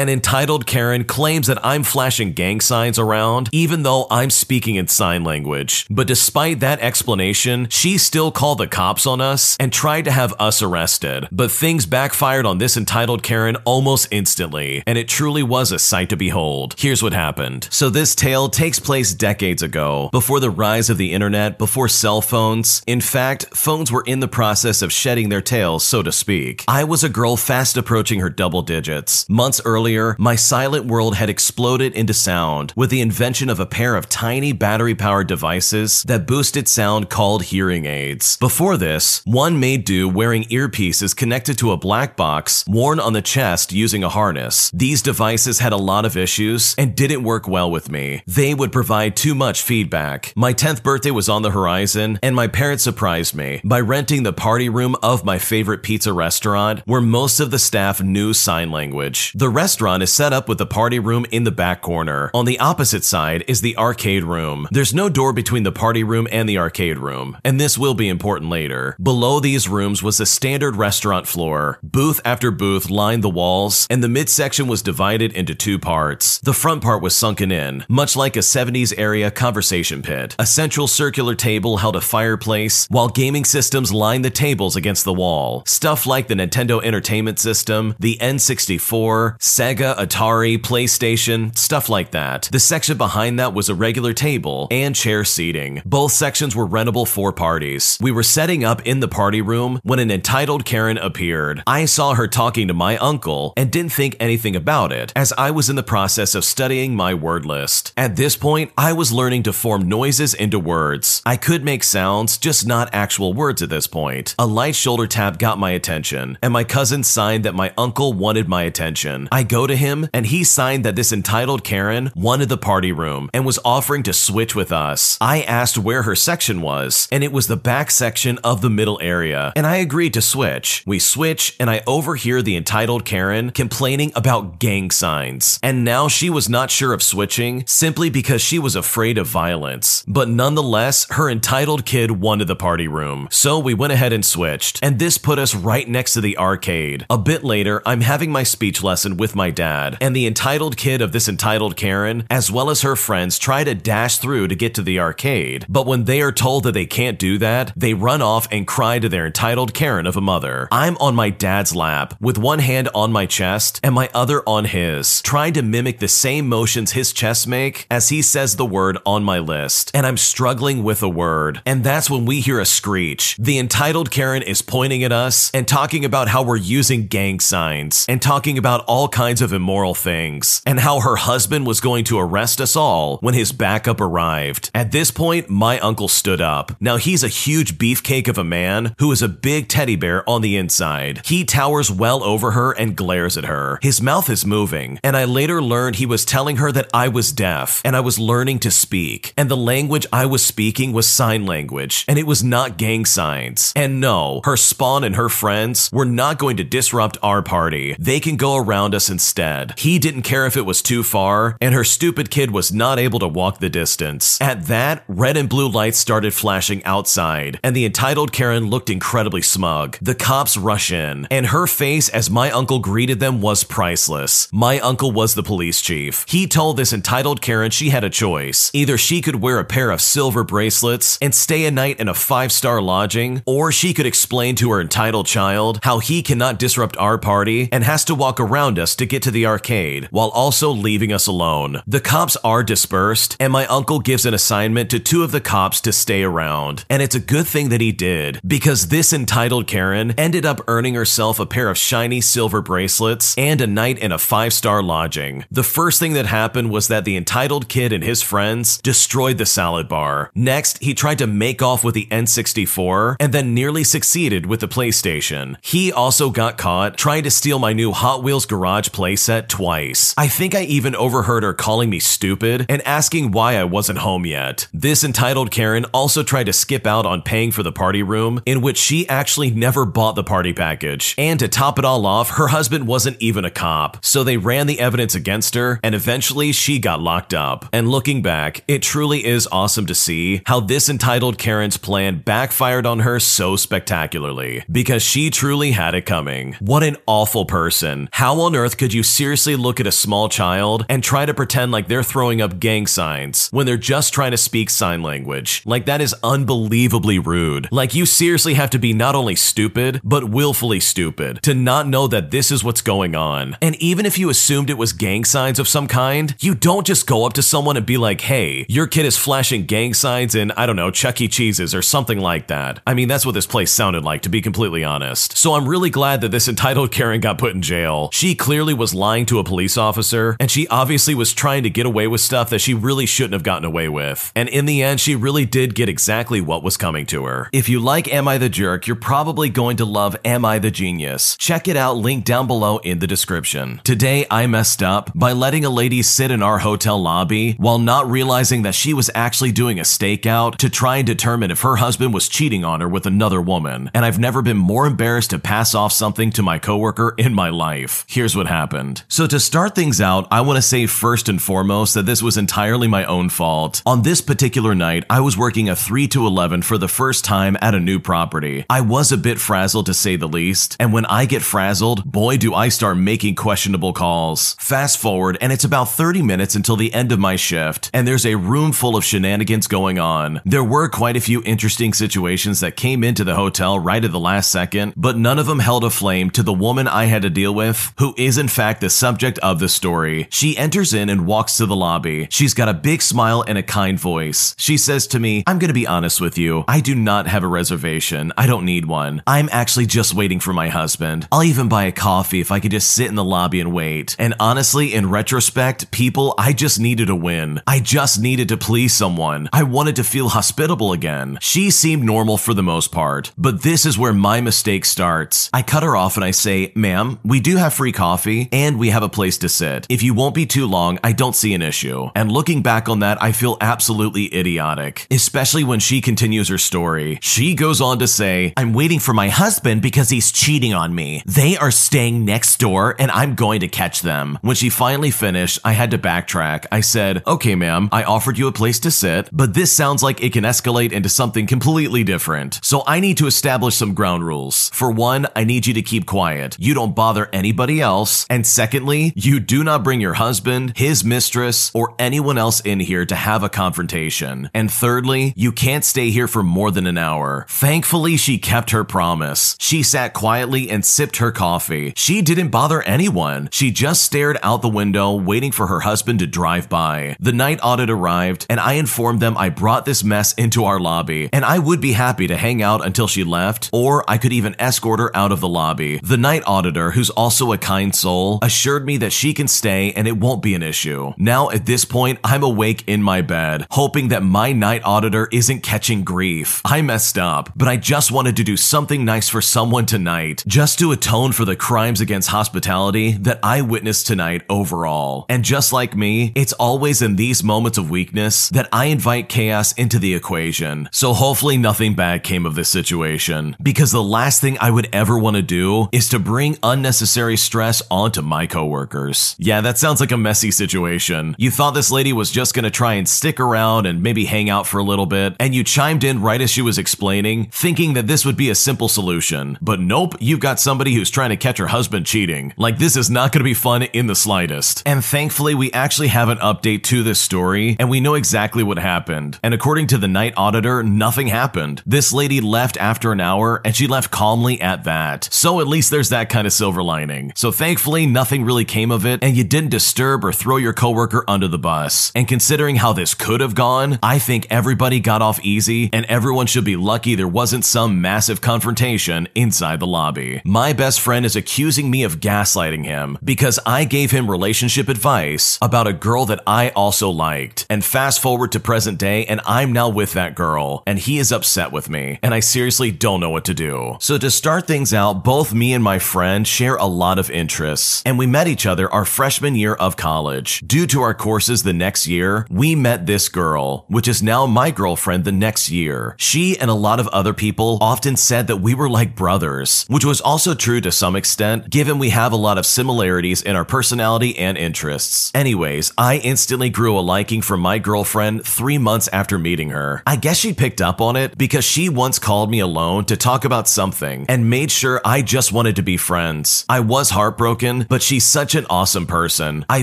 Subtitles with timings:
[0.00, 4.88] An entitled Karen claims that I'm flashing gang signs around, even though I'm speaking in
[4.88, 5.86] sign language.
[5.90, 10.32] But despite that explanation, she still called the cops on us and tried to have
[10.38, 11.28] us arrested.
[11.30, 16.08] But things backfired on this entitled Karen almost instantly, and it truly was a sight
[16.08, 16.76] to behold.
[16.78, 17.68] Here's what happened.
[17.70, 22.22] So, this tale takes place decades ago, before the rise of the internet, before cell
[22.22, 22.80] phones.
[22.86, 26.64] In fact, phones were in the process of shedding their tails, so to speak.
[26.66, 29.28] I was a girl fast approaching her double digits.
[29.28, 33.96] Months earlier, my silent world had exploded into sound with the invention of a pair
[33.96, 38.36] of tiny battery powered devices that boosted sound called hearing aids.
[38.36, 43.22] Before this, one made do wearing earpieces connected to a black box worn on the
[43.22, 44.70] chest using a harness.
[44.72, 48.22] These devices had a lot of issues and didn't work well with me.
[48.26, 50.32] They would provide too much feedback.
[50.36, 54.32] My 10th birthday was on the horizon, and my parents surprised me by renting the
[54.32, 59.32] party room of my favorite pizza restaurant where most of the staff knew sign language.
[59.34, 62.30] The restaurant is set up with the party room in the back corner.
[62.34, 64.68] On the opposite side is the arcade room.
[64.70, 68.08] There's no door between the party room and the arcade room, and this will be
[68.08, 68.94] important later.
[69.02, 71.78] Below these rooms was the standard restaurant floor.
[71.82, 76.38] Booth after booth lined the walls, and the midsection was divided into two parts.
[76.40, 80.36] The front part was sunken in, much like a 70s area conversation pit.
[80.38, 85.14] A central circular table held a fireplace, while gaming systems lined the tables against the
[85.14, 85.62] wall.
[85.66, 92.48] Stuff like the Nintendo Entertainment System, the N64, Sega, Atari, PlayStation, stuff like that.
[92.52, 95.82] The section behind that was a regular table and chair seating.
[95.84, 97.98] Both sections were rentable for parties.
[98.00, 101.62] We were setting up in the party room when an entitled Karen appeared.
[101.66, 105.50] I saw her talking to my uncle and didn't think anything about it, as I
[105.50, 107.92] was in the process of studying my word list.
[107.96, 111.22] At this point, I was learning to form noises into words.
[111.24, 114.34] I could make sounds, just not actual words at this point.
[114.38, 118.48] A light shoulder tap got my attention, and my cousin signed that my uncle wanted
[118.48, 119.28] my attention.
[119.30, 123.30] I go to him, and he signed that this entitled Karen wanted the party room
[123.32, 125.18] and was offering to switch with us.
[125.20, 128.98] I asked where her section was, and it was the back section of the middle
[129.02, 130.82] area, and I agreed to switch.
[130.86, 135.58] We switch, and I overhear the entitled Karen complaining about gang signs.
[135.62, 140.04] And now she was not sure of switching simply because she was afraid of violence.
[140.06, 143.28] But nonetheless, her entitled kid wanted the party room.
[143.30, 147.06] So we went ahead and switched, and this put us right next to the arcade.
[147.10, 151.00] A bit later, I'm having my speech lesson with my dad, and the entitled kid
[151.00, 154.74] of this entitled Karen, as well as her friends, try to dash through to get
[154.74, 155.66] to the arcade.
[155.68, 158.98] But when they are told that they can't do that, they run off and cry
[158.98, 160.68] to their entitled Karen of a mother.
[160.70, 164.66] I'm on my dad's lap, with one hand on my chest and my other on
[164.66, 168.98] his, trying to mimic the same motions his chest make as he says the word
[169.06, 169.90] on my list.
[169.94, 171.62] And I'm struggling with a word.
[171.64, 173.36] And that's when we hear a screech.
[173.38, 178.06] The entitled Karen is pointing at us and talking about how we're using gang signs
[178.08, 182.18] and talking about all kinds of immoral things and how her husband was going to
[182.18, 184.70] arrest us all when his backup arrived.
[184.74, 186.72] At this point, my uncle stood up.
[186.80, 190.42] Now he's a huge beefcake of a man who is a big teddy bear on
[190.42, 191.20] the inside.
[191.24, 193.78] He towers well over her and glares at her.
[193.82, 197.30] His mouth is moving, and I later learned he was telling her that I was
[197.30, 199.32] deaf and I was learning to speak.
[199.36, 203.72] And the language I was speaking was sign language, and it was not gang signs.
[203.76, 207.94] And no, her spawn and her friends were not going to disrupt our party.
[207.98, 209.74] They can go around us instead.
[209.78, 213.18] He didn't care if it was too far, and her stupid kid was not able
[213.18, 214.40] to walk the distance.
[214.40, 219.42] At that, red and blue lights started flashing outside, and the entitled Karen looked incredibly
[219.42, 219.98] smug.
[220.00, 224.48] The cops rush in, and her face as my uncle greeted them was priceless.
[224.52, 226.24] My uncle was the police chief.
[226.26, 228.70] He told this entitled Karen she had a choice.
[228.72, 232.14] Either she could wear a pair of silver bracelets and stay a night in a
[232.14, 236.96] five star lodging, or she could explain to her entitled child how he cannot disrupt
[236.96, 240.70] our party and has to walk around us to get to the arcade while also
[240.70, 241.82] leaving us alone.
[241.86, 245.80] The cops are dispersed, and my uncle gives an assignment to two of the cops
[245.82, 246.84] to stay around.
[246.88, 250.94] And it's a good thing that he did, because this entitled Karen ended up earning
[250.94, 255.44] herself a pair of shiny silver bracelets and a night in a five star lodging.
[255.50, 259.46] The first thing that happened was that the entitled kid and his friends destroyed the
[259.46, 260.30] salad bar.
[260.34, 264.68] Next, he tried to make off with the N64 and then nearly succeeded with the
[264.68, 265.56] PlayStation.
[265.62, 270.14] He also got caught trying to steal my new Hot Wheels garage playset twice.
[270.18, 274.26] I think I even overheard her calling me stupid and asking why I wasn't home
[274.26, 274.68] yet.
[274.74, 278.60] This entitled Karen also tried to skip out on paying for the party room, in
[278.60, 281.14] which she actually never bought the party package.
[281.16, 284.66] And to top it all off, her husband wasn't even a cop, so they ran
[284.66, 287.64] the evidence against her, and eventually she got locked up.
[287.72, 292.84] And looking back, it truly is awesome to see how this entitled Karen's plan backfired
[292.84, 296.54] on her so spectacularly, because she truly had it coming.
[296.60, 298.10] What an awful person.
[298.12, 301.32] How on earth could could you seriously look at a small child and try to
[301.32, 305.62] pretend like they're throwing up gang signs when they're just trying to speak sign language?
[305.64, 307.68] Like, that is unbelievably rude.
[307.70, 312.08] Like, you seriously have to be not only stupid, but willfully stupid to not know
[312.08, 313.56] that this is what's going on.
[313.62, 317.06] And even if you assumed it was gang signs of some kind, you don't just
[317.06, 320.50] go up to someone and be like, hey, your kid is flashing gang signs in,
[320.56, 321.28] I don't know, Chuck E.
[321.28, 322.80] Cheese's or something like that.
[322.88, 325.36] I mean, that's what this place sounded like, to be completely honest.
[325.36, 328.10] So I'm really glad that this entitled Karen got put in jail.
[328.12, 331.86] She clearly was lying to a police officer, and she obviously was trying to get
[331.86, 334.32] away with stuff that she really shouldn't have gotten away with.
[334.34, 337.48] And in the end, she really did get exactly what was coming to her.
[337.52, 340.70] If you like Am I the Jerk, you're probably going to love Am I the
[340.70, 341.36] Genius.
[341.36, 343.80] Check it out, link down below in the description.
[343.84, 348.10] Today, I messed up by letting a lady sit in our hotel lobby while not
[348.10, 352.14] realizing that she was actually doing a stakeout to try and determine if her husband
[352.14, 353.90] was cheating on her with another woman.
[353.92, 357.50] And I've never been more embarrassed to pass off something to my coworker in my
[357.50, 358.06] life.
[358.08, 358.69] Here's what happened.
[359.08, 362.36] So to start things out, I want to say first and foremost that this was
[362.36, 363.82] entirely my own fault.
[363.84, 367.56] On this particular night, I was working a 3 to 11 for the first time
[367.60, 368.64] at a new property.
[368.70, 372.36] I was a bit frazzled to say the least, and when I get frazzled, boy
[372.36, 374.54] do I start making questionable calls.
[374.60, 378.24] Fast forward, and it's about 30 minutes until the end of my shift, and there's
[378.24, 380.40] a room full of shenanigans going on.
[380.44, 384.20] There were quite a few interesting situations that came into the hotel right at the
[384.20, 387.30] last second, but none of them held a flame to the woman I had to
[387.30, 390.28] deal with, who is in fact the subject of the story.
[390.28, 392.28] She enters in and walks to the lobby.
[392.30, 394.54] She's got a big smile and a kind voice.
[394.58, 396.64] She says to me, I'm gonna be honest with you.
[396.68, 398.34] I do not have a reservation.
[398.36, 399.22] I don't need one.
[399.26, 401.26] I'm actually just waiting for my husband.
[401.32, 404.14] I'll even buy a coffee if I could just sit in the lobby and wait.
[404.18, 407.62] And honestly, in retrospect, people, I just needed a win.
[407.66, 409.48] I just needed to please someone.
[409.54, 411.38] I wanted to feel hospitable again.
[411.40, 415.48] She seemed normal for the most part, but this is where my mistake starts.
[415.50, 418.90] I cut her off and I say, ma'am, we do have free coffee and we
[418.90, 419.86] have a place to sit.
[419.88, 422.10] If you won't be too long, I don't see an issue.
[422.14, 427.18] And looking back on that, I feel absolutely idiotic, especially when she continues her story.
[427.22, 431.22] She goes on to say, I'm waiting for my husband because he's cheating on me.
[431.26, 434.38] They are staying next door and I'm going to catch them.
[434.42, 436.66] When she finally finished, I had to backtrack.
[436.72, 440.22] I said, okay, ma'am, I offered you a place to sit, but this sounds like
[440.22, 442.60] it can escalate into something completely different.
[442.62, 444.70] So I need to establish some ground rules.
[444.70, 446.56] For one, I need you to keep quiet.
[446.58, 448.26] You don't bother anybody else.
[448.30, 453.04] And secondly, you do not bring your husband, his mistress, or anyone else in here
[453.04, 454.48] to have a confrontation.
[454.54, 457.44] And thirdly, you can't stay here for more than an hour.
[457.48, 459.56] Thankfully, she kept her promise.
[459.58, 461.92] She sat quietly and sipped her coffee.
[461.96, 463.48] She didn't bother anyone.
[463.50, 467.16] She just stared out the window, waiting for her husband to drive by.
[467.18, 471.28] The night audit arrived, and I informed them I brought this mess into our lobby,
[471.32, 474.54] and I would be happy to hang out until she left, or I could even
[474.60, 475.98] escort her out of the lobby.
[476.04, 480.06] The night auditor, who's also a kind soul, assured me that she can stay and
[480.06, 481.12] it won't be an issue.
[481.16, 485.62] Now, at this point, I'm awake in my bed, hoping that my night auditor isn't
[485.62, 486.60] catching grief.
[486.64, 490.78] I messed up, but I just wanted to do something nice for someone tonight, just
[490.78, 495.26] to atone for the crimes against hospitality that I witnessed tonight overall.
[495.28, 499.72] And just like me, it's always in these moments of weakness that I invite chaos
[499.72, 500.88] into the equation.
[500.92, 505.18] So hopefully nothing bad came of this situation, because the last thing I would ever
[505.18, 509.36] want to do is to bring unnecessary stress onto my coworkers.
[509.38, 511.36] Yeah, that sounds like a messy situation.
[511.38, 514.66] You thought this lady was just gonna try and stick around and maybe hang out
[514.66, 518.08] for a little bit, and you chimed in right as she was explaining, thinking that
[518.08, 519.58] this would be a simple solution.
[519.62, 522.52] But nope, you've got somebody who's trying to catch her husband cheating.
[522.56, 524.82] Like this is not gonna be fun in the slightest.
[524.84, 528.80] And thankfully, we actually have an update to this story, and we know exactly what
[528.80, 529.38] happened.
[529.44, 531.80] And according to the night auditor, nothing happened.
[531.86, 535.28] This lady left after an hour, and she left calmly at that.
[535.30, 537.32] So at least there's that kind of silver lining.
[537.36, 541.24] So thankfully, nothing really came of it, and you didn't disturb or throw your coworker
[541.28, 542.12] under the bus.
[542.14, 546.46] And considering how this could have gone, I think everybody got off easy, and everyone
[546.46, 550.40] should be lucky there wasn't some massive confrontation inside the lobby.
[550.44, 555.58] My best friend is accusing me of gaslighting him because I gave him relationship advice
[555.62, 557.66] about a girl that I also liked.
[557.68, 561.32] And fast forward to present day, and I'm now with that girl, and he is
[561.32, 563.96] upset with me, and I seriously don't know what to do.
[564.00, 567.89] So to start things out, both me and my friend share a lot of interests,
[568.04, 570.60] and we met each other our freshman year of college.
[570.66, 574.70] Due to our courses the next year, we met this girl, which is now my
[574.70, 576.14] girlfriend the next year.
[576.18, 580.04] She and a lot of other people often said that we were like brothers, which
[580.04, 583.64] was also true to some extent, given we have a lot of similarities in our
[583.64, 585.30] personality and interests.
[585.34, 590.02] Anyways, I instantly grew a liking for my girlfriend three months after meeting her.
[590.06, 593.44] I guess she picked up on it because she once called me alone to talk
[593.44, 596.64] about something and made sure I just wanted to be friends.
[596.68, 599.64] I was heartbroken but she's such an awesome person.
[599.68, 599.82] I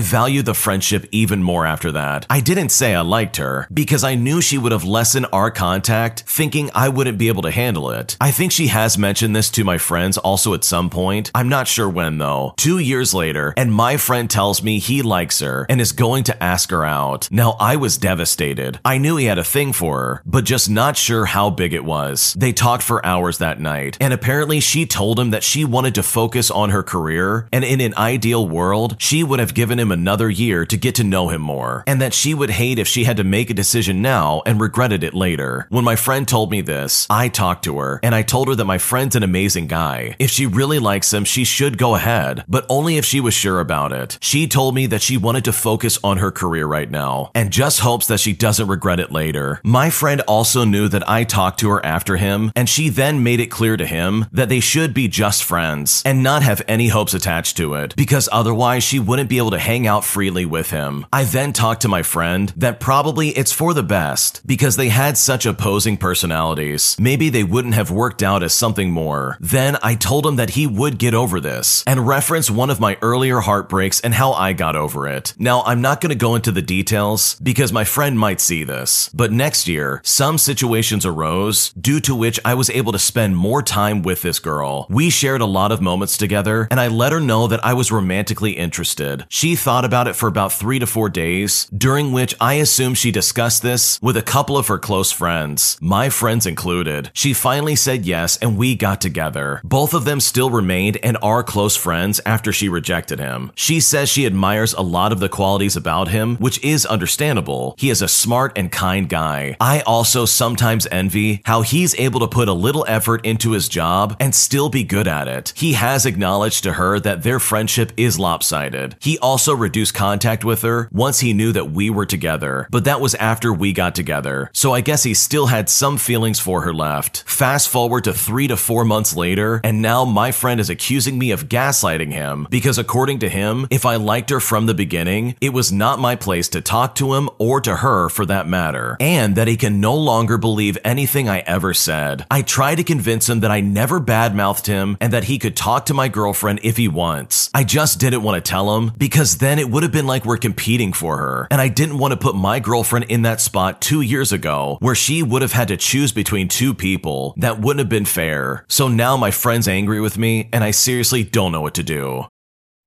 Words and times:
value 0.00 0.42
the 0.42 0.54
friendship 0.54 1.06
even 1.12 1.42
more 1.42 1.66
after 1.66 1.92
that. 1.92 2.26
I 2.30 2.40
didn't 2.40 2.70
say 2.70 2.94
I 2.94 3.00
liked 3.00 3.36
her 3.36 3.66
because 3.72 4.04
I 4.04 4.14
knew 4.14 4.40
she 4.40 4.58
would 4.58 4.72
have 4.72 4.84
lessened 4.84 5.26
our 5.32 5.50
contact, 5.50 6.24
thinking 6.26 6.70
I 6.74 6.88
wouldn't 6.88 7.18
be 7.18 7.28
able 7.28 7.42
to 7.42 7.50
handle 7.50 7.90
it. 7.90 8.16
I 8.20 8.30
think 8.30 8.52
she 8.52 8.68
has 8.68 8.98
mentioned 8.98 9.34
this 9.34 9.50
to 9.50 9.64
my 9.64 9.78
friends 9.78 10.18
also 10.18 10.54
at 10.54 10.64
some 10.64 10.90
point. 10.90 11.30
I'm 11.34 11.48
not 11.48 11.68
sure 11.68 11.88
when 11.88 12.18
though. 12.18 12.54
Two 12.56 12.78
years 12.78 13.14
later, 13.14 13.54
and 13.56 13.72
my 13.72 13.96
friend 13.96 14.28
tells 14.28 14.62
me 14.62 14.78
he 14.78 15.02
likes 15.02 15.40
her 15.40 15.66
and 15.68 15.80
is 15.80 15.92
going 15.92 16.24
to 16.24 16.42
ask 16.42 16.70
her 16.70 16.84
out. 16.84 17.28
Now, 17.30 17.56
I 17.60 17.76
was 17.76 17.98
devastated. 17.98 18.80
I 18.84 18.98
knew 18.98 19.16
he 19.16 19.26
had 19.26 19.38
a 19.38 19.44
thing 19.44 19.72
for 19.72 19.98
her, 19.98 20.22
but 20.24 20.44
just 20.44 20.70
not 20.70 20.96
sure 20.96 21.26
how 21.26 21.50
big 21.50 21.72
it 21.72 21.84
was. 21.84 22.34
They 22.38 22.52
talked 22.52 22.82
for 22.82 23.04
hours 23.04 23.38
that 23.38 23.60
night, 23.60 23.96
and 24.00 24.12
apparently 24.12 24.60
she 24.60 24.86
told 24.86 25.18
him 25.18 25.30
that 25.30 25.42
she 25.42 25.64
wanted 25.64 25.94
to 25.96 26.02
focus 26.02 26.50
on 26.50 26.70
her 26.70 26.82
career, 26.82 27.48
and 27.52 27.64
in 27.64 27.87
an 27.88 27.96
ideal 27.96 28.46
world, 28.46 28.96
she 28.98 29.24
would 29.24 29.40
have 29.40 29.54
given 29.54 29.78
him 29.78 29.90
another 29.90 30.28
year 30.28 30.66
to 30.66 30.76
get 30.76 30.94
to 30.96 31.04
know 31.04 31.28
him 31.28 31.40
more, 31.40 31.84
and 31.86 32.02
that 32.02 32.12
she 32.12 32.34
would 32.34 32.50
hate 32.50 32.78
if 32.78 32.86
she 32.86 33.04
had 33.04 33.16
to 33.16 33.24
make 33.24 33.48
a 33.48 33.54
decision 33.54 34.02
now 34.02 34.42
and 34.44 34.60
regretted 34.60 35.02
it 35.02 35.14
later. 35.14 35.66
When 35.70 35.84
my 35.84 35.96
friend 35.96 36.28
told 36.28 36.50
me 36.50 36.60
this, 36.60 37.06
I 37.08 37.28
talked 37.28 37.64
to 37.64 37.78
her, 37.78 37.98
and 38.02 38.14
I 38.14 38.22
told 38.22 38.48
her 38.48 38.54
that 38.54 38.66
my 38.66 38.76
friend's 38.76 39.16
an 39.16 39.22
amazing 39.22 39.68
guy. 39.68 40.16
If 40.18 40.30
she 40.30 40.44
really 40.44 40.78
likes 40.78 41.12
him, 41.12 41.24
she 41.24 41.44
should 41.44 41.78
go 41.78 41.94
ahead, 41.94 42.44
but 42.46 42.66
only 42.68 42.98
if 42.98 43.06
she 43.06 43.20
was 43.20 43.32
sure 43.32 43.58
about 43.58 43.92
it. 43.92 44.18
She 44.20 44.46
told 44.46 44.74
me 44.74 44.84
that 44.86 45.02
she 45.02 45.16
wanted 45.16 45.44
to 45.46 45.52
focus 45.52 45.98
on 46.04 46.18
her 46.18 46.30
career 46.30 46.66
right 46.66 46.90
now, 46.90 47.30
and 47.34 47.50
just 47.50 47.80
hopes 47.80 48.06
that 48.08 48.20
she 48.20 48.34
doesn't 48.34 48.68
regret 48.68 49.00
it 49.00 49.10
later. 49.10 49.60
My 49.64 49.88
friend 49.88 50.20
also 50.22 50.64
knew 50.64 50.88
that 50.88 51.08
I 51.08 51.24
talked 51.24 51.60
to 51.60 51.70
her 51.70 51.84
after 51.84 52.16
him, 52.16 52.52
and 52.54 52.68
she 52.68 52.90
then 52.90 53.22
made 53.22 53.40
it 53.40 53.46
clear 53.46 53.78
to 53.78 53.86
him 53.86 54.26
that 54.32 54.50
they 54.50 54.60
should 54.60 54.92
be 54.92 55.08
just 55.08 55.42
friends 55.42 56.02
and 56.04 56.22
not 56.22 56.42
have 56.42 56.60
any 56.68 56.88
hopes 56.88 57.14
attached 57.14 57.56
to 57.56 57.67
it, 57.74 57.94
because 57.96 58.28
otherwise 58.30 58.82
she 58.82 58.98
wouldn't 58.98 59.30
be 59.30 59.38
able 59.38 59.50
to 59.50 59.58
hang 59.58 59.86
out 59.86 60.04
freely 60.04 60.44
with 60.44 60.70
him. 60.70 61.06
I 61.12 61.24
then 61.24 61.52
talked 61.52 61.82
to 61.82 61.88
my 61.88 62.02
friend 62.02 62.52
that 62.56 62.80
probably 62.80 63.30
it's 63.30 63.52
for 63.52 63.74
the 63.74 63.82
best, 63.82 64.46
because 64.46 64.76
they 64.76 64.88
had 64.88 65.18
such 65.18 65.46
opposing 65.46 65.96
personalities. 65.96 66.96
Maybe 67.00 67.28
they 67.28 67.44
wouldn't 67.44 67.74
have 67.74 67.90
worked 67.90 68.22
out 68.22 68.42
as 68.42 68.52
something 68.52 68.90
more. 68.90 69.36
Then 69.40 69.76
I 69.82 69.94
told 69.94 70.26
him 70.26 70.36
that 70.36 70.50
he 70.50 70.66
would 70.66 70.98
get 70.98 71.14
over 71.14 71.40
this, 71.40 71.84
and 71.86 72.06
reference 72.06 72.50
one 72.50 72.70
of 72.70 72.80
my 72.80 72.96
earlier 73.02 73.40
heartbreaks 73.40 74.00
and 74.00 74.14
how 74.14 74.32
I 74.32 74.52
got 74.52 74.76
over 74.76 75.06
it. 75.06 75.34
Now, 75.38 75.62
I'm 75.64 75.80
not 75.80 76.00
going 76.00 76.10
to 76.10 76.16
go 76.16 76.34
into 76.34 76.52
the 76.52 76.62
details 76.62 77.38
because 77.42 77.72
my 77.72 77.84
friend 77.84 78.18
might 78.18 78.40
see 78.40 78.64
this, 78.64 79.10
but 79.14 79.32
next 79.32 79.68
year, 79.68 80.00
some 80.04 80.38
situations 80.38 81.04
arose 81.04 81.70
due 81.72 82.00
to 82.00 82.14
which 82.14 82.40
I 82.44 82.54
was 82.54 82.70
able 82.70 82.92
to 82.92 82.98
spend 82.98 83.36
more 83.36 83.62
time 83.62 84.02
with 84.02 84.22
this 84.22 84.38
girl. 84.38 84.86
We 84.88 85.10
shared 85.10 85.40
a 85.40 85.46
lot 85.46 85.72
of 85.72 85.80
moments 85.80 86.16
together, 86.16 86.68
and 86.70 86.80
I 86.80 86.88
let 86.88 87.12
her 87.12 87.20
know 87.20 87.46
that 87.58 87.66
I 87.66 87.74
was 87.74 87.90
romantically 87.90 88.52
interested. 88.52 89.26
She 89.28 89.56
thought 89.56 89.84
about 89.84 90.06
it 90.06 90.14
for 90.14 90.28
about 90.28 90.52
three 90.52 90.78
to 90.78 90.86
four 90.86 91.08
days, 91.08 91.66
during 91.76 92.12
which 92.12 92.34
I 92.40 92.54
assume 92.54 92.94
she 92.94 93.10
discussed 93.10 93.62
this 93.62 94.00
with 94.00 94.16
a 94.16 94.22
couple 94.22 94.56
of 94.56 94.68
her 94.68 94.78
close 94.78 95.10
friends, 95.10 95.76
my 95.80 96.08
friends 96.08 96.46
included. 96.46 97.10
She 97.14 97.32
finally 97.32 97.74
said 97.74 98.06
yes, 98.06 98.36
and 98.38 98.56
we 98.56 98.76
got 98.76 99.00
together. 99.00 99.60
Both 99.64 99.92
of 99.92 100.04
them 100.04 100.20
still 100.20 100.50
remained 100.50 100.98
and 101.02 101.18
are 101.20 101.42
close 101.42 101.76
friends 101.76 102.20
after 102.24 102.52
she 102.52 102.68
rejected 102.68 103.18
him. 103.18 103.50
She 103.56 103.80
says 103.80 104.08
she 104.08 104.26
admires 104.26 104.72
a 104.72 104.82
lot 104.82 105.10
of 105.10 105.18
the 105.18 105.28
qualities 105.28 105.74
about 105.74 106.08
him, 106.08 106.36
which 106.36 106.62
is 106.62 106.86
understandable. 106.86 107.74
He 107.76 107.90
is 107.90 108.02
a 108.02 108.08
smart 108.08 108.52
and 108.56 108.70
kind 108.70 109.08
guy. 109.08 109.56
I 109.60 109.80
also 109.80 110.26
sometimes 110.26 110.86
envy 110.92 111.42
how 111.44 111.62
he's 111.62 111.98
able 111.98 112.20
to 112.20 112.28
put 112.28 112.48
a 112.48 112.52
little 112.52 112.84
effort 112.86 113.26
into 113.26 113.50
his 113.50 113.68
job 113.68 114.16
and 114.20 114.32
still 114.32 114.68
be 114.68 114.84
good 114.84 115.08
at 115.08 115.26
it. 115.26 115.52
He 115.56 115.72
has 115.72 116.06
acknowledged 116.06 116.62
to 116.62 116.74
her 116.74 117.00
that 117.00 117.24
their 117.24 117.40
friendship 117.48 117.92
is 117.96 118.18
lopsided. 118.18 118.94
He 119.00 119.18
also 119.20 119.54
reduced 119.54 119.94
contact 119.94 120.44
with 120.44 120.60
her 120.60 120.90
once 120.92 121.20
he 121.20 121.32
knew 121.32 121.50
that 121.52 121.70
we 121.70 121.88
were 121.88 122.04
together, 122.04 122.68
but 122.70 122.84
that 122.84 123.00
was 123.00 123.14
after 123.14 123.50
we 123.50 123.72
got 123.72 123.94
together. 123.94 124.50
So 124.52 124.74
I 124.74 124.82
guess 124.82 125.02
he 125.02 125.14
still 125.14 125.46
had 125.46 125.70
some 125.70 125.96
feelings 125.96 126.38
for 126.38 126.60
her 126.60 126.74
left. 126.74 127.24
Fast 127.26 127.70
forward 127.70 128.04
to 128.04 128.12
three 128.12 128.48
to 128.48 128.56
four 128.56 128.84
months 128.84 129.16
later, 129.16 129.62
and 129.64 129.80
now 129.80 130.04
my 130.04 130.30
friend 130.30 130.60
is 130.60 130.68
accusing 130.68 131.18
me 131.18 131.30
of 131.30 131.48
gaslighting 131.48 132.12
him 132.12 132.46
because 132.50 132.76
according 132.76 133.20
to 133.20 133.30
him, 133.30 133.66
if 133.70 133.86
I 133.86 133.96
liked 133.96 134.28
her 134.28 134.40
from 134.40 134.66
the 134.66 134.74
beginning, 134.74 135.34
it 135.40 135.54
was 135.54 135.72
not 135.72 135.98
my 135.98 136.16
place 136.16 136.50
to 136.50 136.60
talk 136.60 136.94
to 136.96 137.14
him 137.14 137.30
or 137.38 137.62
to 137.62 137.76
her 137.76 138.10
for 138.10 138.26
that 138.26 138.46
matter, 138.46 138.98
and 139.00 139.36
that 139.36 139.48
he 139.48 139.56
can 139.56 139.80
no 139.80 139.96
longer 139.96 140.36
believe 140.36 140.76
anything 140.84 141.30
I 141.30 141.38
ever 141.40 141.72
said. 141.72 142.26
I 142.30 142.42
tried 142.42 142.74
to 142.74 142.84
convince 142.84 143.26
him 143.26 143.40
that 143.40 143.50
I 143.50 143.60
never 143.62 144.00
badmouthed 144.00 144.66
him 144.66 144.98
and 145.00 145.14
that 145.14 145.24
he 145.24 145.38
could 145.38 145.56
talk 145.56 145.86
to 145.86 145.94
my 145.94 146.08
girlfriend 146.08 146.60
if 146.62 146.76
he 146.76 146.88
wants. 146.88 147.37
I 147.54 147.64
just 147.64 148.00
didn't 148.00 148.22
want 148.22 148.42
to 148.42 148.50
tell 148.50 148.76
him 148.76 148.92
because 148.98 149.38
then 149.38 149.58
it 149.58 149.70
would 149.70 149.82
have 149.82 149.92
been 149.92 150.06
like 150.06 150.24
we're 150.24 150.36
competing 150.36 150.92
for 150.92 151.18
her, 151.18 151.48
and 151.50 151.60
I 151.60 151.68
didn't 151.68 151.98
want 151.98 152.12
to 152.12 152.16
put 152.16 152.34
my 152.34 152.60
girlfriend 152.60 153.06
in 153.06 153.22
that 153.22 153.40
spot 153.40 153.80
two 153.80 154.00
years 154.00 154.32
ago 154.32 154.78
where 154.80 154.94
she 154.94 155.22
would 155.22 155.42
have 155.42 155.52
had 155.52 155.68
to 155.68 155.76
choose 155.76 156.12
between 156.12 156.48
two 156.48 156.74
people. 156.74 157.34
That 157.36 157.60
wouldn't 157.60 157.80
have 157.80 157.88
been 157.88 158.04
fair. 158.04 158.64
So 158.68 158.88
now 158.88 159.16
my 159.16 159.30
friend's 159.30 159.68
angry 159.68 160.00
with 160.00 160.18
me, 160.18 160.48
and 160.52 160.64
I 160.64 160.72
seriously 160.72 161.24
don't 161.24 161.52
know 161.52 161.60
what 161.60 161.74
to 161.74 161.82
do. 161.82 162.26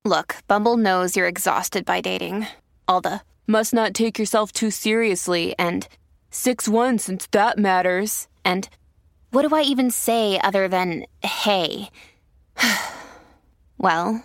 Look, 0.04 0.36
Bumble 0.48 0.76
knows 0.76 1.16
you're 1.16 1.28
exhausted 1.28 1.84
by 1.84 2.00
dating. 2.00 2.46
All 2.88 3.00
the 3.00 3.20
must 3.46 3.72
not 3.72 3.94
take 3.94 4.18
yourself 4.18 4.50
too 4.50 4.70
seriously 4.70 5.54
and 5.58 5.86
6 6.30 6.68
1 6.68 6.98
since 6.98 7.26
that 7.28 7.58
matters. 7.58 8.26
And 8.44 8.68
what 9.30 9.48
do 9.48 9.54
I 9.54 9.62
even 9.62 9.90
say 9.90 10.40
other 10.40 10.66
than 10.68 11.06
hey? 11.22 11.88
well, 13.78 14.24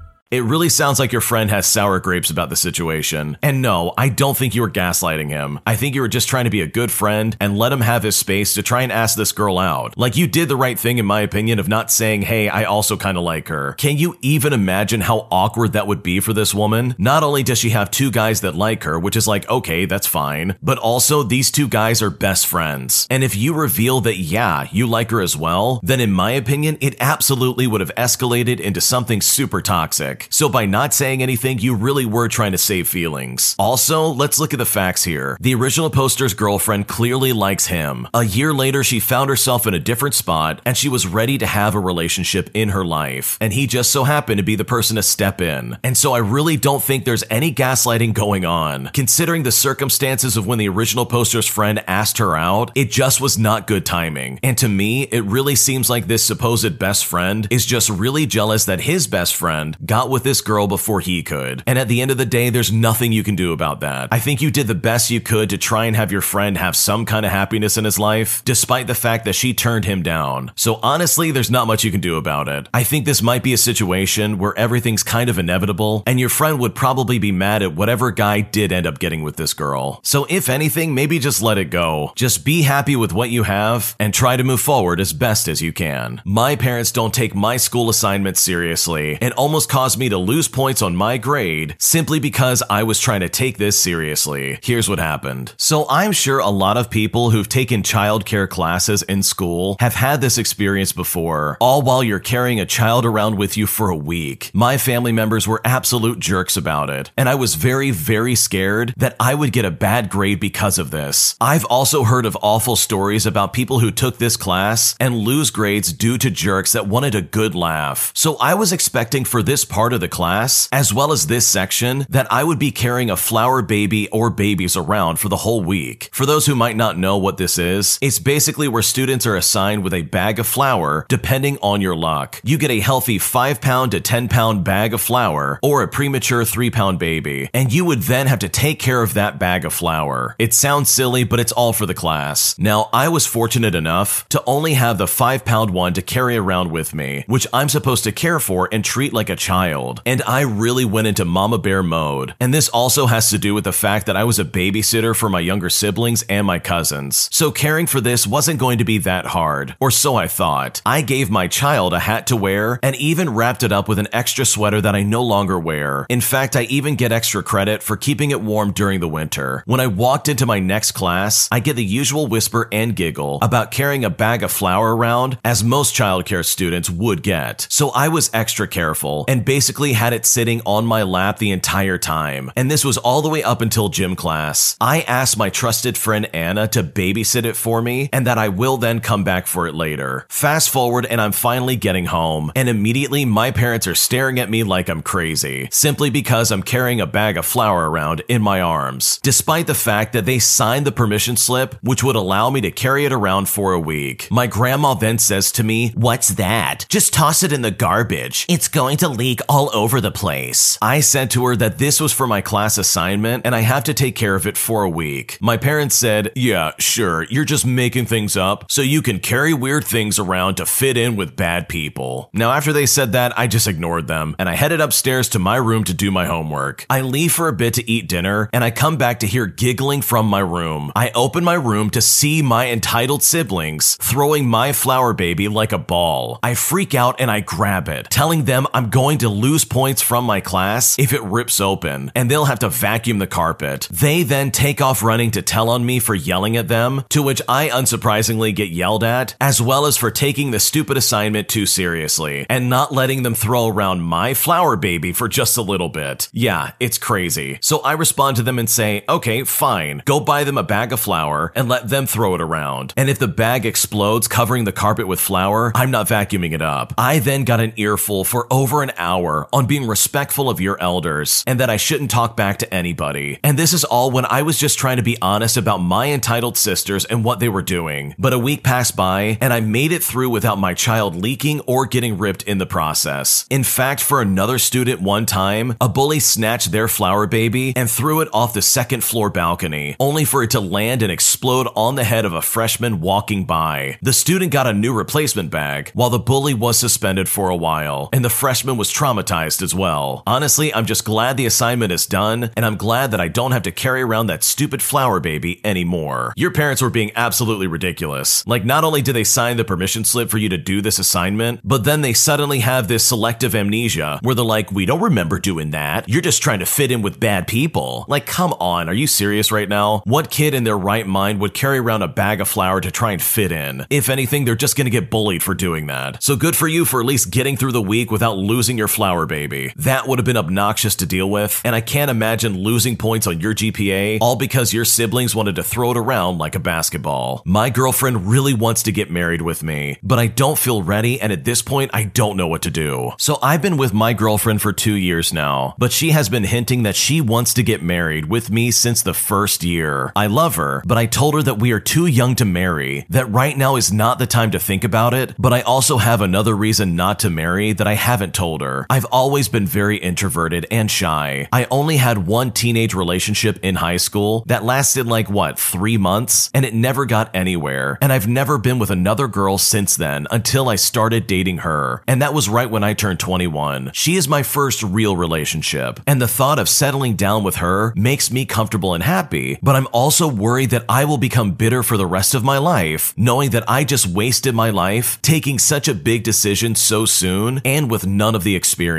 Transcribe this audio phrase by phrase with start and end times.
[0.31, 3.37] It really sounds like your friend has sour grapes about the situation.
[3.41, 5.59] And no, I don't think you were gaslighting him.
[5.67, 8.03] I think you were just trying to be a good friend and let him have
[8.03, 9.97] his space to try and ask this girl out.
[9.97, 12.95] Like you did the right thing, in my opinion, of not saying, hey, I also
[12.95, 13.73] kind of like her.
[13.73, 16.95] Can you even imagine how awkward that would be for this woman?
[16.97, 20.07] Not only does she have two guys that like her, which is like, okay, that's
[20.07, 23.05] fine, but also these two guys are best friends.
[23.09, 26.77] And if you reveal that, yeah, you like her as well, then in my opinion,
[26.79, 30.20] it absolutely would have escalated into something super toxic.
[30.29, 33.55] So by not saying anything, you really were trying to save feelings.
[33.57, 35.37] Also, let's look at the facts here.
[35.41, 38.07] The original poster's girlfriend clearly likes him.
[38.13, 41.45] A year later, she found herself in a different spot and she was ready to
[41.45, 43.37] have a relationship in her life.
[43.41, 45.77] And he just so happened to be the person to step in.
[45.83, 48.89] And so I really don't think there's any gaslighting going on.
[48.93, 53.39] Considering the circumstances of when the original poster's friend asked her out, it just was
[53.39, 54.39] not good timing.
[54.43, 58.65] And to me, it really seems like this supposed best friend is just really jealous
[58.65, 61.63] that his best friend got with this girl before he could.
[61.65, 64.09] And at the end of the day, there's nothing you can do about that.
[64.11, 66.75] I think you did the best you could to try and have your friend have
[66.75, 70.51] some kind of happiness in his life, despite the fact that she turned him down.
[70.55, 72.67] So honestly, there's not much you can do about it.
[72.73, 76.59] I think this might be a situation where everything's kind of inevitable, and your friend
[76.59, 79.99] would probably be mad at whatever guy did end up getting with this girl.
[80.03, 82.11] So if anything, maybe just let it go.
[82.15, 85.61] Just be happy with what you have and try to move forward as best as
[85.61, 86.21] you can.
[86.25, 90.81] My parents don't take my school assignments seriously and almost caused me to lose points
[90.81, 94.59] on my grade simply because I was trying to take this seriously.
[94.63, 95.53] Here's what happened.
[95.57, 100.21] So I'm sure a lot of people who've taken childcare classes in school have had
[100.21, 104.51] this experience before, all while you're carrying a child around with you for a week.
[104.53, 109.15] My family members were absolute jerks about it, and I was very, very scared that
[109.19, 111.35] I would get a bad grade because of this.
[111.39, 115.93] I've also heard of awful stories about people who took this class and lose grades
[115.93, 118.11] due to jerks that wanted a good laugh.
[118.15, 122.05] So I was expecting for this part of the class, as well as this section,
[122.09, 126.09] that I would be carrying a flour baby or babies around for the whole week.
[126.11, 129.83] For those who might not know what this is, it's basically where students are assigned
[129.83, 132.39] with a bag of flour depending on your luck.
[132.43, 136.45] You get a healthy 5 pound to 10 pound bag of flour or a premature
[136.45, 139.73] 3 pound baby, and you would then have to take care of that bag of
[139.73, 140.35] flour.
[140.39, 142.57] It sounds silly, but it's all for the class.
[142.57, 146.71] Now, I was fortunate enough to only have the 5 pound one to carry around
[146.71, 149.80] with me, which I'm supposed to care for and treat like a child.
[150.05, 152.33] And I really went into mama bear mode.
[152.39, 155.29] And this also has to do with the fact that I was a babysitter for
[155.29, 157.29] my younger siblings and my cousins.
[157.31, 160.81] So caring for this wasn't going to be that hard, or so I thought.
[160.85, 164.07] I gave my child a hat to wear and even wrapped it up with an
[164.13, 166.05] extra sweater that I no longer wear.
[166.09, 169.63] In fact, I even get extra credit for keeping it warm during the winter.
[169.65, 173.71] When I walked into my next class, I get the usual whisper and giggle about
[173.71, 177.67] carrying a bag of flour around, as most childcare students would get.
[177.69, 181.97] So I was extra careful and basically had it sitting on my lap the entire
[181.97, 182.51] time.
[182.55, 184.75] And this was all the way up until gym class.
[184.81, 188.77] I asked my trusted friend Anna to babysit it for me and that I will
[188.77, 190.25] then come back for it later.
[190.29, 194.63] Fast forward and I'm finally getting home and immediately my parents are staring at me
[194.63, 199.19] like I'm crazy simply because I'm carrying a bag of flour around in my arms.
[199.23, 203.05] Despite the fact that they signed the permission slip which would allow me to carry
[203.05, 204.27] it around for a week.
[204.31, 206.85] My grandma then says to me, "What's that?
[206.89, 208.45] Just toss it in the garbage.
[208.49, 212.13] It's going to leak all over the place." I said to her that this was
[212.13, 215.37] for my class assignment and I have to take care of it for a week.
[215.41, 219.85] My parents said, Yeah, sure, you're just making things up so you can carry weird
[219.85, 222.29] things around to fit in with bad people.
[222.33, 225.57] Now, after they said that, I just ignored them and I headed upstairs to my
[225.57, 226.85] room to do my homework.
[226.89, 230.01] I leave for a bit to eat dinner and I come back to hear giggling
[230.01, 230.91] from my room.
[230.95, 235.77] I open my room to see my entitled siblings throwing my flour baby like a
[235.77, 236.39] ball.
[236.43, 240.23] I freak out and I grab it, telling them I'm going to lose points from
[240.25, 243.87] my class if it rips open and they'll have to vacuum the carpet.
[243.91, 247.41] They then take off running to tell on me for yelling at them, to which
[247.49, 252.45] I unsurprisingly get yelled at, as well as for taking the stupid assignment too seriously
[252.49, 256.29] and not letting them throw around my flour baby for just a little bit.
[256.31, 257.57] Yeah, it's crazy.
[257.61, 260.99] So I respond to them and say, okay, fine, go buy them a bag of
[260.99, 262.93] flour and let them throw it around.
[262.95, 266.93] And if the bag explodes covering the carpet with flour, I'm not vacuuming it up.
[266.97, 271.43] I then got an earful for over an hour on being respectful of your elders
[271.47, 273.39] and that I shouldn't talk back to anybody.
[273.43, 276.57] And this is all when I was just trying to be honest about my entitled
[276.57, 278.15] sisters and what they were doing.
[278.19, 281.85] But a week passed by and I made it through without my child leaking or
[281.85, 283.45] getting ripped in the process.
[283.49, 288.21] In fact, for another student one time, a bully snatched their flour baby and threw
[288.21, 292.03] it off the second floor balcony, only for it to land and explode on the
[292.03, 293.97] head of a freshman walking by.
[294.01, 298.09] The student got a new replacement bag, while the bully was suspended for a while,
[298.13, 300.23] and the freshman was traumatized as well.
[300.25, 303.63] Honestly, I'm just glad the assignment is done, and I'm glad that I don't have
[303.63, 306.33] to carry around that stupid flour baby anymore.
[306.35, 308.45] Your parents were being absolutely ridiculous.
[308.47, 311.61] Like, not only did they sign the permission slip for you to do this assignment,
[311.63, 315.71] but then they suddenly have this selective amnesia where they're like, we don't remember doing
[315.71, 316.07] that.
[316.09, 318.05] You're just trying to fit in with bad people.
[318.07, 320.01] Like, come on, are you serious right now?
[320.05, 323.11] What kid in their right mind would carry around a bag of flour to try
[323.11, 323.85] and fit in?
[323.89, 326.21] If anything, they're just gonna get bullied for doing that.
[326.23, 328.87] So good for you for at least getting through the week without losing your
[329.25, 329.73] baby.
[329.75, 333.39] That would have been obnoxious to deal with, and I can't imagine losing points on
[333.39, 337.41] your GPA all because your siblings wanted to throw it around like a basketball.
[337.45, 341.31] My girlfriend really wants to get married with me, but I don't feel ready, and
[341.31, 343.11] at this point, I don't know what to do.
[343.17, 346.83] So I've been with my girlfriend for two years now, but she has been hinting
[346.83, 350.11] that she wants to get married with me since the first year.
[350.15, 353.31] I love her, but I told her that we are too young to marry, that
[353.31, 356.55] right now is not the time to think about it, but I also have another
[356.55, 358.85] reason not to marry that I haven't told her.
[358.89, 361.47] I I've always been very introverted and shy.
[361.51, 366.51] I only had one teenage relationship in high school that lasted like what, three months?
[366.53, 367.97] And it never got anywhere.
[367.99, 372.03] And I've never been with another girl since then until I started dating her.
[372.07, 373.89] And that was right when I turned 21.
[373.95, 375.99] She is my first real relationship.
[376.05, 379.87] And the thought of settling down with her makes me comfortable and happy, but I'm
[379.91, 383.67] also worried that I will become bitter for the rest of my life, knowing that
[383.67, 388.35] I just wasted my life taking such a big decision so soon and with none
[388.35, 388.90] of the experience.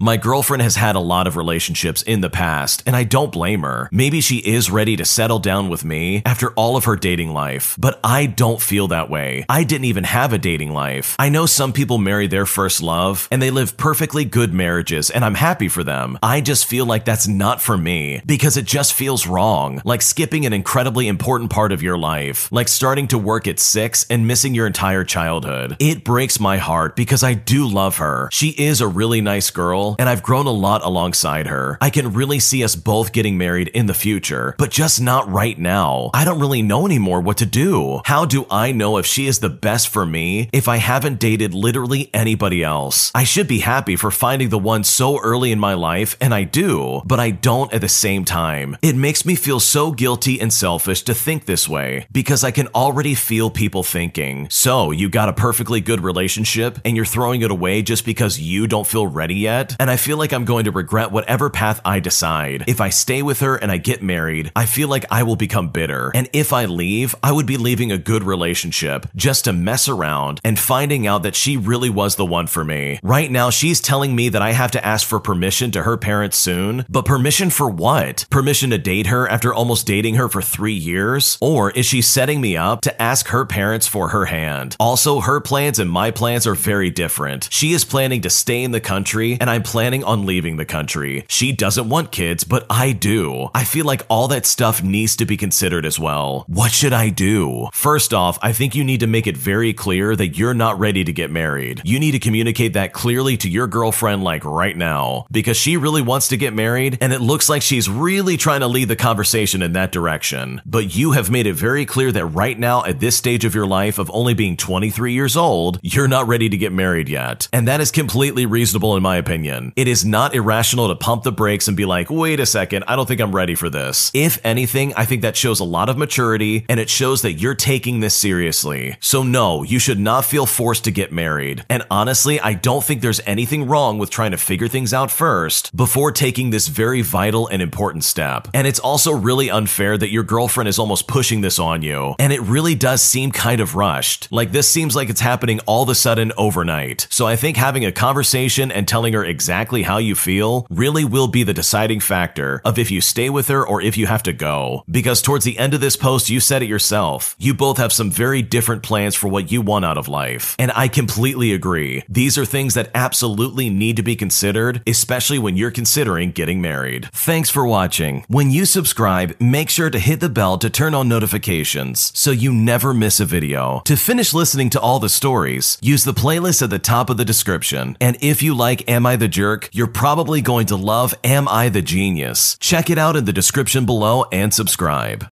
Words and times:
My 0.00 0.16
girlfriend 0.16 0.62
has 0.62 0.76
had 0.76 0.96
a 0.96 1.00
lot 1.00 1.26
of 1.26 1.36
relationships 1.36 2.02
in 2.02 2.20
the 2.20 2.30
past, 2.30 2.82
and 2.86 2.96
I 2.96 3.04
don't 3.04 3.32
blame 3.32 3.62
her. 3.62 3.88
Maybe 3.92 4.20
she 4.20 4.38
is 4.38 4.70
ready 4.70 4.96
to 4.96 5.04
settle 5.04 5.38
down 5.38 5.68
with 5.68 5.84
me 5.84 6.22
after 6.24 6.52
all 6.52 6.76
of 6.76 6.84
her 6.84 6.96
dating 6.96 7.32
life, 7.32 7.76
but 7.78 8.00
I 8.02 8.26
don't 8.26 8.60
feel 8.60 8.88
that 8.88 9.10
way. 9.10 9.44
I 9.48 9.64
didn't 9.64 9.86
even 9.86 10.04
have 10.04 10.32
a 10.32 10.38
dating 10.38 10.72
life. 10.72 11.16
I 11.18 11.28
know 11.28 11.46
some 11.46 11.72
people 11.72 11.98
marry 11.98 12.26
their 12.26 12.46
first 12.46 12.82
love 12.82 13.28
and 13.30 13.42
they 13.42 13.50
live 13.50 13.76
perfectly 13.76 14.24
good 14.24 14.54
marriages, 14.54 15.10
and 15.10 15.24
I'm 15.24 15.34
happy 15.34 15.68
for 15.68 15.84
them. 15.84 16.18
I 16.22 16.40
just 16.40 16.66
feel 16.66 16.86
like 16.86 17.04
that's 17.04 17.28
not 17.28 17.60
for 17.60 17.76
me 17.76 18.22
because 18.24 18.56
it 18.56 18.64
just 18.64 18.94
feels 18.94 19.26
wrong, 19.26 19.82
like 19.84 20.02
skipping 20.02 20.46
an 20.46 20.52
incredibly 20.52 21.08
important 21.08 21.50
part 21.50 21.72
of 21.72 21.82
your 21.82 21.98
life, 21.98 22.50
like 22.50 22.68
starting 22.68 23.08
to 23.08 23.18
work 23.18 23.46
at 23.46 23.58
six 23.58 24.06
and 24.08 24.26
missing 24.26 24.54
your 24.54 24.66
entire 24.66 25.04
childhood. 25.04 25.76
It 25.78 26.04
breaks 26.04 26.40
my 26.40 26.56
heart 26.56 26.96
because 26.96 27.22
I 27.22 27.34
do 27.34 27.66
love 27.68 27.98
her. 27.98 28.28
She 28.32 28.48
is 28.50 28.80
a 28.80 28.88
really 28.88 29.20
nice 29.24 29.50
girl, 29.50 29.96
and 29.98 30.08
I've 30.08 30.22
grown 30.22 30.46
a 30.46 30.52
lot 30.52 30.84
alongside 30.84 31.48
her. 31.48 31.78
I 31.80 31.90
can 31.90 32.12
really 32.12 32.38
see 32.38 32.62
us 32.62 32.76
both 32.76 33.12
getting 33.12 33.36
married 33.36 33.68
in 33.68 33.86
the 33.86 33.94
future, 33.94 34.54
but 34.58 34.70
just 34.70 35.00
not 35.00 35.28
right 35.30 35.58
now. 35.58 36.10
I 36.14 36.24
don't 36.24 36.38
really 36.38 36.62
know 36.62 36.86
anymore 36.86 37.20
what 37.20 37.38
to 37.38 37.46
do. 37.46 38.00
How 38.04 38.24
do 38.24 38.46
I 38.50 38.72
know 38.72 38.98
if 38.98 39.06
she 39.06 39.26
is 39.26 39.40
the 39.40 39.48
best 39.48 39.88
for 39.88 40.06
me 40.06 40.50
if 40.52 40.68
I 40.68 40.76
haven't 40.76 41.18
dated 41.18 41.54
literally 41.54 42.10
anybody 42.14 42.62
else? 42.62 43.10
I 43.14 43.24
should 43.24 43.48
be 43.48 43.60
happy 43.60 43.96
for 43.96 44.10
finding 44.10 44.50
the 44.50 44.58
one 44.58 44.84
so 44.84 45.18
early 45.20 45.50
in 45.50 45.58
my 45.58 45.74
life, 45.74 46.16
and 46.20 46.34
I 46.34 46.44
do, 46.44 47.02
but 47.04 47.18
I 47.18 47.30
don't 47.30 47.72
at 47.72 47.80
the 47.80 47.88
same 47.88 48.24
time. 48.24 48.76
It 48.82 48.96
makes 48.96 49.24
me 49.24 49.34
feel 49.34 49.60
so 49.60 49.90
guilty 49.90 50.40
and 50.40 50.52
selfish 50.52 51.02
to 51.02 51.14
think 51.14 51.46
this 51.46 51.68
way 51.68 52.06
because 52.12 52.44
I 52.44 52.50
can 52.50 52.68
already 52.68 53.14
feel 53.14 53.50
people 53.50 53.82
thinking, 53.82 54.48
so 54.50 54.90
you 54.90 55.08
got 55.08 55.28
a 55.28 55.32
perfectly 55.32 55.80
good 55.80 56.00
relationship 56.02 56.78
and 56.84 56.96
you're 56.96 57.04
throwing 57.04 57.42
it 57.42 57.50
away 57.50 57.82
just 57.82 58.04
because 58.04 58.40
you 58.40 58.66
don't 58.66 58.86
feel 58.86 59.06
ready 59.14 59.36
yet? 59.36 59.76
And 59.78 59.90
I 59.90 59.96
feel 59.96 60.18
like 60.18 60.32
I'm 60.32 60.44
going 60.44 60.64
to 60.64 60.70
regret 60.70 61.12
whatever 61.12 61.48
path 61.50 61.80
I 61.84 62.00
decide. 62.00 62.64
If 62.66 62.80
I 62.80 62.90
stay 62.90 63.22
with 63.22 63.40
her 63.40 63.56
and 63.56 63.70
I 63.70 63.78
get 63.78 64.02
married, 64.02 64.52
I 64.56 64.66
feel 64.66 64.88
like 64.88 65.04
I 65.10 65.22
will 65.22 65.36
become 65.36 65.68
bitter. 65.68 66.10
And 66.14 66.28
if 66.32 66.52
I 66.52 66.64
leave, 66.64 67.14
I 67.22 67.32
would 67.32 67.46
be 67.46 67.56
leaving 67.56 67.92
a 67.92 67.98
good 67.98 68.24
relationship 68.24 69.06
just 69.14 69.44
to 69.44 69.52
mess 69.52 69.88
around 69.88 70.40
and 70.44 70.58
finding 70.58 71.06
out 71.06 71.22
that 71.22 71.36
she 71.36 71.56
really 71.56 71.90
was 71.90 72.16
the 72.16 72.26
one 72.26 72.46
for 72.46 72.64
me. 72.64 72.98
Right 73.02 73.30
now, 73.30 73.50
she's 73.50 73.80
telling 73.80 74.14
me 74.14 74.28
that 74.30 74.42
I 74.42 74.52
have 74.52 74.72
to 74.72 74.84
ask 74.84 75.06
for 75.06 75.20
permission 75.20 75.70
to 75.72 75.82
her 75.82 75.96
parents 75.96 76.36
soon, 76.36 76.84
but 76.88 77.04
permission 77.04 77.50
for 77.50 77.68
what? 77.70 78.26
Permission 78.30 78.70
to 78.70 78.78
date 78.78 79.06
her 79.06 79.28
after 79.28 79.54
almost 79.54 79.86
dating 79.86 80.16
her 80.16 80.28
for 80.28 80.42
three 80.42 80.74
years? 80.74 81.38
Or 81.40 81.70
is 81.70 81.86
she 81.86 82.02
setting 82.02 82.40
me 82.40 82.56
up 82.56 82.80
to 82.82 83.02
ask 83.02 83.28
her 83.28 83.44
parents 83.44 83.86
for 83.86 84.08
her 84.08 84.24
hand? 84.24 84.76
Also, 84.80 85.20
her 85.20 85.40
plans 85.40 85.78
and 85.78 85.90
my 85.90 86.10
plans 86.10 86.46
are 86.46 86.54
very 86.54 86.90
different. 86.90 87.48
She 87.50 87.72
is 87.72 87.84
planning 87.84 88.22
to 88.22 88.30
stay 88.30 88.62
in 88.62 88.72
the 88.72 88.80
country, 88.80 89.03
and 89.40 89.50
I'm 89.50 89.62
planning 89.62 90.02
on 90.04 90.26
leaving 90.26 90.56
the 90.56 90.64
country. 90.64 91.24
She 91.28 91.52
doesn't 91.52 91.88
want 91.88 92.12
kids, 92.12 92.44
but 92.44 92.66
I 92.70 92.92
do. 92.92 93.50
I 93.54 93.64
feel 93.64 93.84
like 93.84 94.02
all 94.08 94.28
that 94.28 94.46
stuff 94.46 94.82
needs 94.82 95.16
to 95.16 95.26
be 95.26 95.36
considered 95.36 95.84
as 95.84 95.98
well. 95.98 96.44
What 96.48 96.72
should 96.72 96.92
I 96.92 97.10
do? 97.10 97.68
First 97.72 98.14
off, 98.14 98.38
I 98.42 98.52
think 98.52 98.74
you 98.74 98.82
need 98.82 99.00
to 99.00 99.06
make 99.06 99.26
it 99.26 99.36
very 99.36 99.72
clear 99.72 100.16
that 100.16 100.38
you're 100.38 100.54
not 100.54 100.78
ready 100.78 101.04
to 101.04 101.12
get 101.12 101.30
married. 101.30 101.82
You 101.84 102.00
need 102.00 102.12
to 102.12 102.18
communicate 102.18 102.72
that 102.72 102.92
clearly 102.92 103.36
to 103.38 103.48
your 103.48 103.66
girlfriend, 103.66 104.24
like 104.24 104.44
right 104.44 104.76
now, 104.76 105.26
because 105.30 105.56
she 105.56 105.76
really 105.76 106.02
wants 106.02 106.28
to 106.28 106.36
get 106.36 106.54
married, 106.54 106.98
and 107.00 107.12
it 107.12 107.20
looks 107.20 107.48
like 107.48 107.62
she's 107.62 107.88
really 107.88 108.36
trying 108.36 108.60
to 108.60 108.66
lead 108.66 108.88
the 108.88 108.96
conversation 108.96 109.62
in 109.62 109.72
that 109.72 109.92
direction. 109.92 110.62
But 110.64 110.96
you 110.96 111.12
have 111.12 111.30
made 111.30 111.46
it 111.46 111.54
very 111.54 111.84
clear 111.84 112.10
that 112.12 112.26
right 112.26 112.58
now, 112.58 112.84
at 112.84 113.00
this 113.00 113.16
stage 113.16 113.44
of 113.44 113.54
your 113.54 113.66
life 113.66 113.98
of 113.98 114.10
only 114.12 114.34
being 114.34 114.56
23 114.56 115.12
years 115.12 115.36
old, 115.36 115.78
you're 115.82 116.08
not 116.08 116.26
ready 116.26 116.48
to 116.48 116.56
get 116.56 116.72
married 116.72 117.08
yet. 117.08 117.48
And 117.52 117.68
that 117.68 117.80
is 117.80 117.90
completely 117.90 118.46
reasonable 118.46 118.93
in 118.96 119.02
my 119.02 119.16
opinion. 119.16 119.72
It 119.76 119.88
is 119.88 120.04
not 120.04 120.34
irrational 120.34 120.88
to 120.88 120.96
pump 120.96 121.22
the 121.22 121.32
brakes 121.32 121.68
and 121.68 121.76
be 121.76 121.84
like, 121.84 122.10
wait 122.10 122.40
a 122.40 122.46
second, 122.46 122.84
I 122.86 122.96
don't 122.96 123.06
think 123.06 123.20
I'm 123.20 123.34
ready 123.34 123.54
for 123.54 123.70
this. 123.70 124.10
If 124.14 124.38
anything, 124.44 124.94
I 124.94 125.04
think 125.04 125.22
that 125.22 125.36
shows 125.36 125.60
a 125.60 125.64
lot 125.64 125.88
of 125.88 125.98
maturity 125.98 126.64
and 126.68 126.80
it 126.80 126.90
shows 126.90 127.22
that 127.22 127.34
you're 127.34 127.54
taking 127.54 128.00
this 128.00 128.14
seriously. 128.14 128.96
So, 129.00 129.22
no, 129.22 129.62
you 129.62 129.78
should 129.78 129.98
not 129.98 130.24
feel 130.24 130.46
forced 130.46 130.84
to 130.84 130.90
get 130.90 131.12
married. 131.12 131.64
And 131.68 131.84
honestly, 131.90 132.40
I 132.40 132.54
don't 132.54 132.84
think 132.84 133.00
there's 133.00 133.20
anything 133.26 133.66
wrong 133.66 133.98
with 133.98 134.10
trying 134.10 134.30
to 134.30 134.38
figure 134.38 134.68
things 134.68 134.92
out 134.92 135.10
first 135.10 135.74
before 135.76 136.12
taking 136.12 136.50
this 136.50 136.68
very 136.68 137.02
vital 137.02 137.46
and 137.48 137.60
important 137.62 138.04
step. 138.04 138.48
And 138.54 138.66
it's 138.66 138.78
also 138.78 139.12
really 139.12 139.50
unfair 139.50 139.96
that 139.98 140.10
your 140.10 140.22
girlfriend 140.22 140.68
is 140.68 140.78
almost 140.78 141.08
pushing 141.08 141.40
this 141.40 141.58
on 141.58 141.82
you. 141.82 142.14
And 142.18 142.32
it 142.32 142.40
really 142.42 142.74
does 142.74 143.02
seem 143.02 143.30
kind 143.30 143.60
of 143.60 143.74
rushed. 143.74 144.30
Like 144.30 144.52
this 144.52 144.68
seems 144.68 144.96
like 144.96 145.10
it's 145.10 145.20
happening 145.20 145.60
all 145.66 145.82
of 145.82 145.88
a 145.88 145.94
sudden 145.94 146.32
overnight. 146.36 147.06
So 147.10 147.26
I 147.26 147.36
think 147.36 147.56
having 147.56 147.84
a 147.84 147.92
conversation 147.92 148.70
and 148.70 148.83
telling 148.86 149.14
her 149.14 149.24
exactly 149.24 149.82
how 149.82 149.98
you 149.98 150.14
feel 150.14 150.66
really 150.70 151.04
will 151.04 151.28
be 151.28 151.42
the 151.42 151.54
deciding 151.54 152.00
factor 152.00 152.60
of 152.64 152.78
if 152.78 152.90
you 152.90 153.00
stay 153.00 153.30
with 153.30 153.48
her 153.48 153.66
or 153.66 153.80
if 153.80 153.96
you 153.96 154.06
have 154.06 154.22
to 154.24 154.32
go. 154.32 154.84
Because 154.90 155.22
towards 155.22 155.44
the 155.44 155.58
end 155.58 155.74
of 155.74 155.80
this 155.80 155.96
post, 155.96 156.30
you 156.30 156.40
said 156.40 156.62
it 156.62 156.68
yourself. 156.68 157.36
You 157.38 157.54
both 157.54 157.78
have 157.78 157.92
some 157.92 158.10
very 158.10 158.42
different 158.42 158.82
plans 158.82 159.14
for 159.14 159.28
what 159.28 159.50
you 159.50 159.60
want 159.60 159.84
out 159.84 159.98
of 159.98 160.08
life. 160.08 160.56
And 160.58 160.72
I 160.74 160.88
completely 160.88 161.52
agree. 161.52 162.02
These 162.08 162.38
are 162.38 162.44
things 162.44 162.74
that 162.74 162.90
absolutely 162.94 163.70
need 163.70 163.96
to 163.96 164.02
be 164.02 164.16
considered, 164.16 164.82
especially 164.86 165.38
when 165.38 165.56
you're 165.56 165.70
considering 165.70 166.30
getting 166.30 166.60
married. 166.60 167.08
Thanks 167.12 167.50
for 167.50 167.66
watching. 167.66 168.24
When 168.28 168.50
you 168.50 168.64
subscribe, 168.64 169.36
make 169.40 169.70
sure 169.70 169.90
to 169.90 169.98
hit 169.98 170.20
the 170.20 170.28
bell 170.28 170.58
to 170.58 170.70
turn 170.70 170.94
on 170.94 171.08
notifications 171.08 172.12
so 172.14 172.30
you 172.30 172.52
never 172.52 172.94
miss 172.94 173.20
a 173.20 173.24
video. 173.24 173.82
To 173.84 173.96
finish 173.96 174.34
listening 174.34 174.70
to 174.70 174.80
all 174.80 174.98
the 174.98 175.08
stories, 175.08 175.78
use 175.80 176.04
the 176.04 176.14
playlist 176.14 176.62
at 176.62 176.70
the 176.70 176.78
top 176.78 177.10
of 177.10 177.16
the 177.16 177.24
description. 177.24 177.96
And 178.00 178.16
if 178.20 178.42
you 178.42 178.54
like 178.74 178.90
Am 178.90 179.06
I 179.06 179.14
the 179.14 179.28
Jerk, 179.28 179.68
you're 179.72 179.86
probably 179.86 180.40
going 180.40 180.66
to 180.66 180.76
love 180.76 181.14
Am 181.22 181.46
I 181.46 181.68
the 181.68 181.80
Genius. 181.80 182.56
Check 182.58 182.90
it 182.90 182.98
out 182.98 183.14
in 183.14 183.24
the 183.24 183.32
description 183.32 183.86
below 183.86 184.24
and 184.32 184.52
subscribe. 184.52 185.22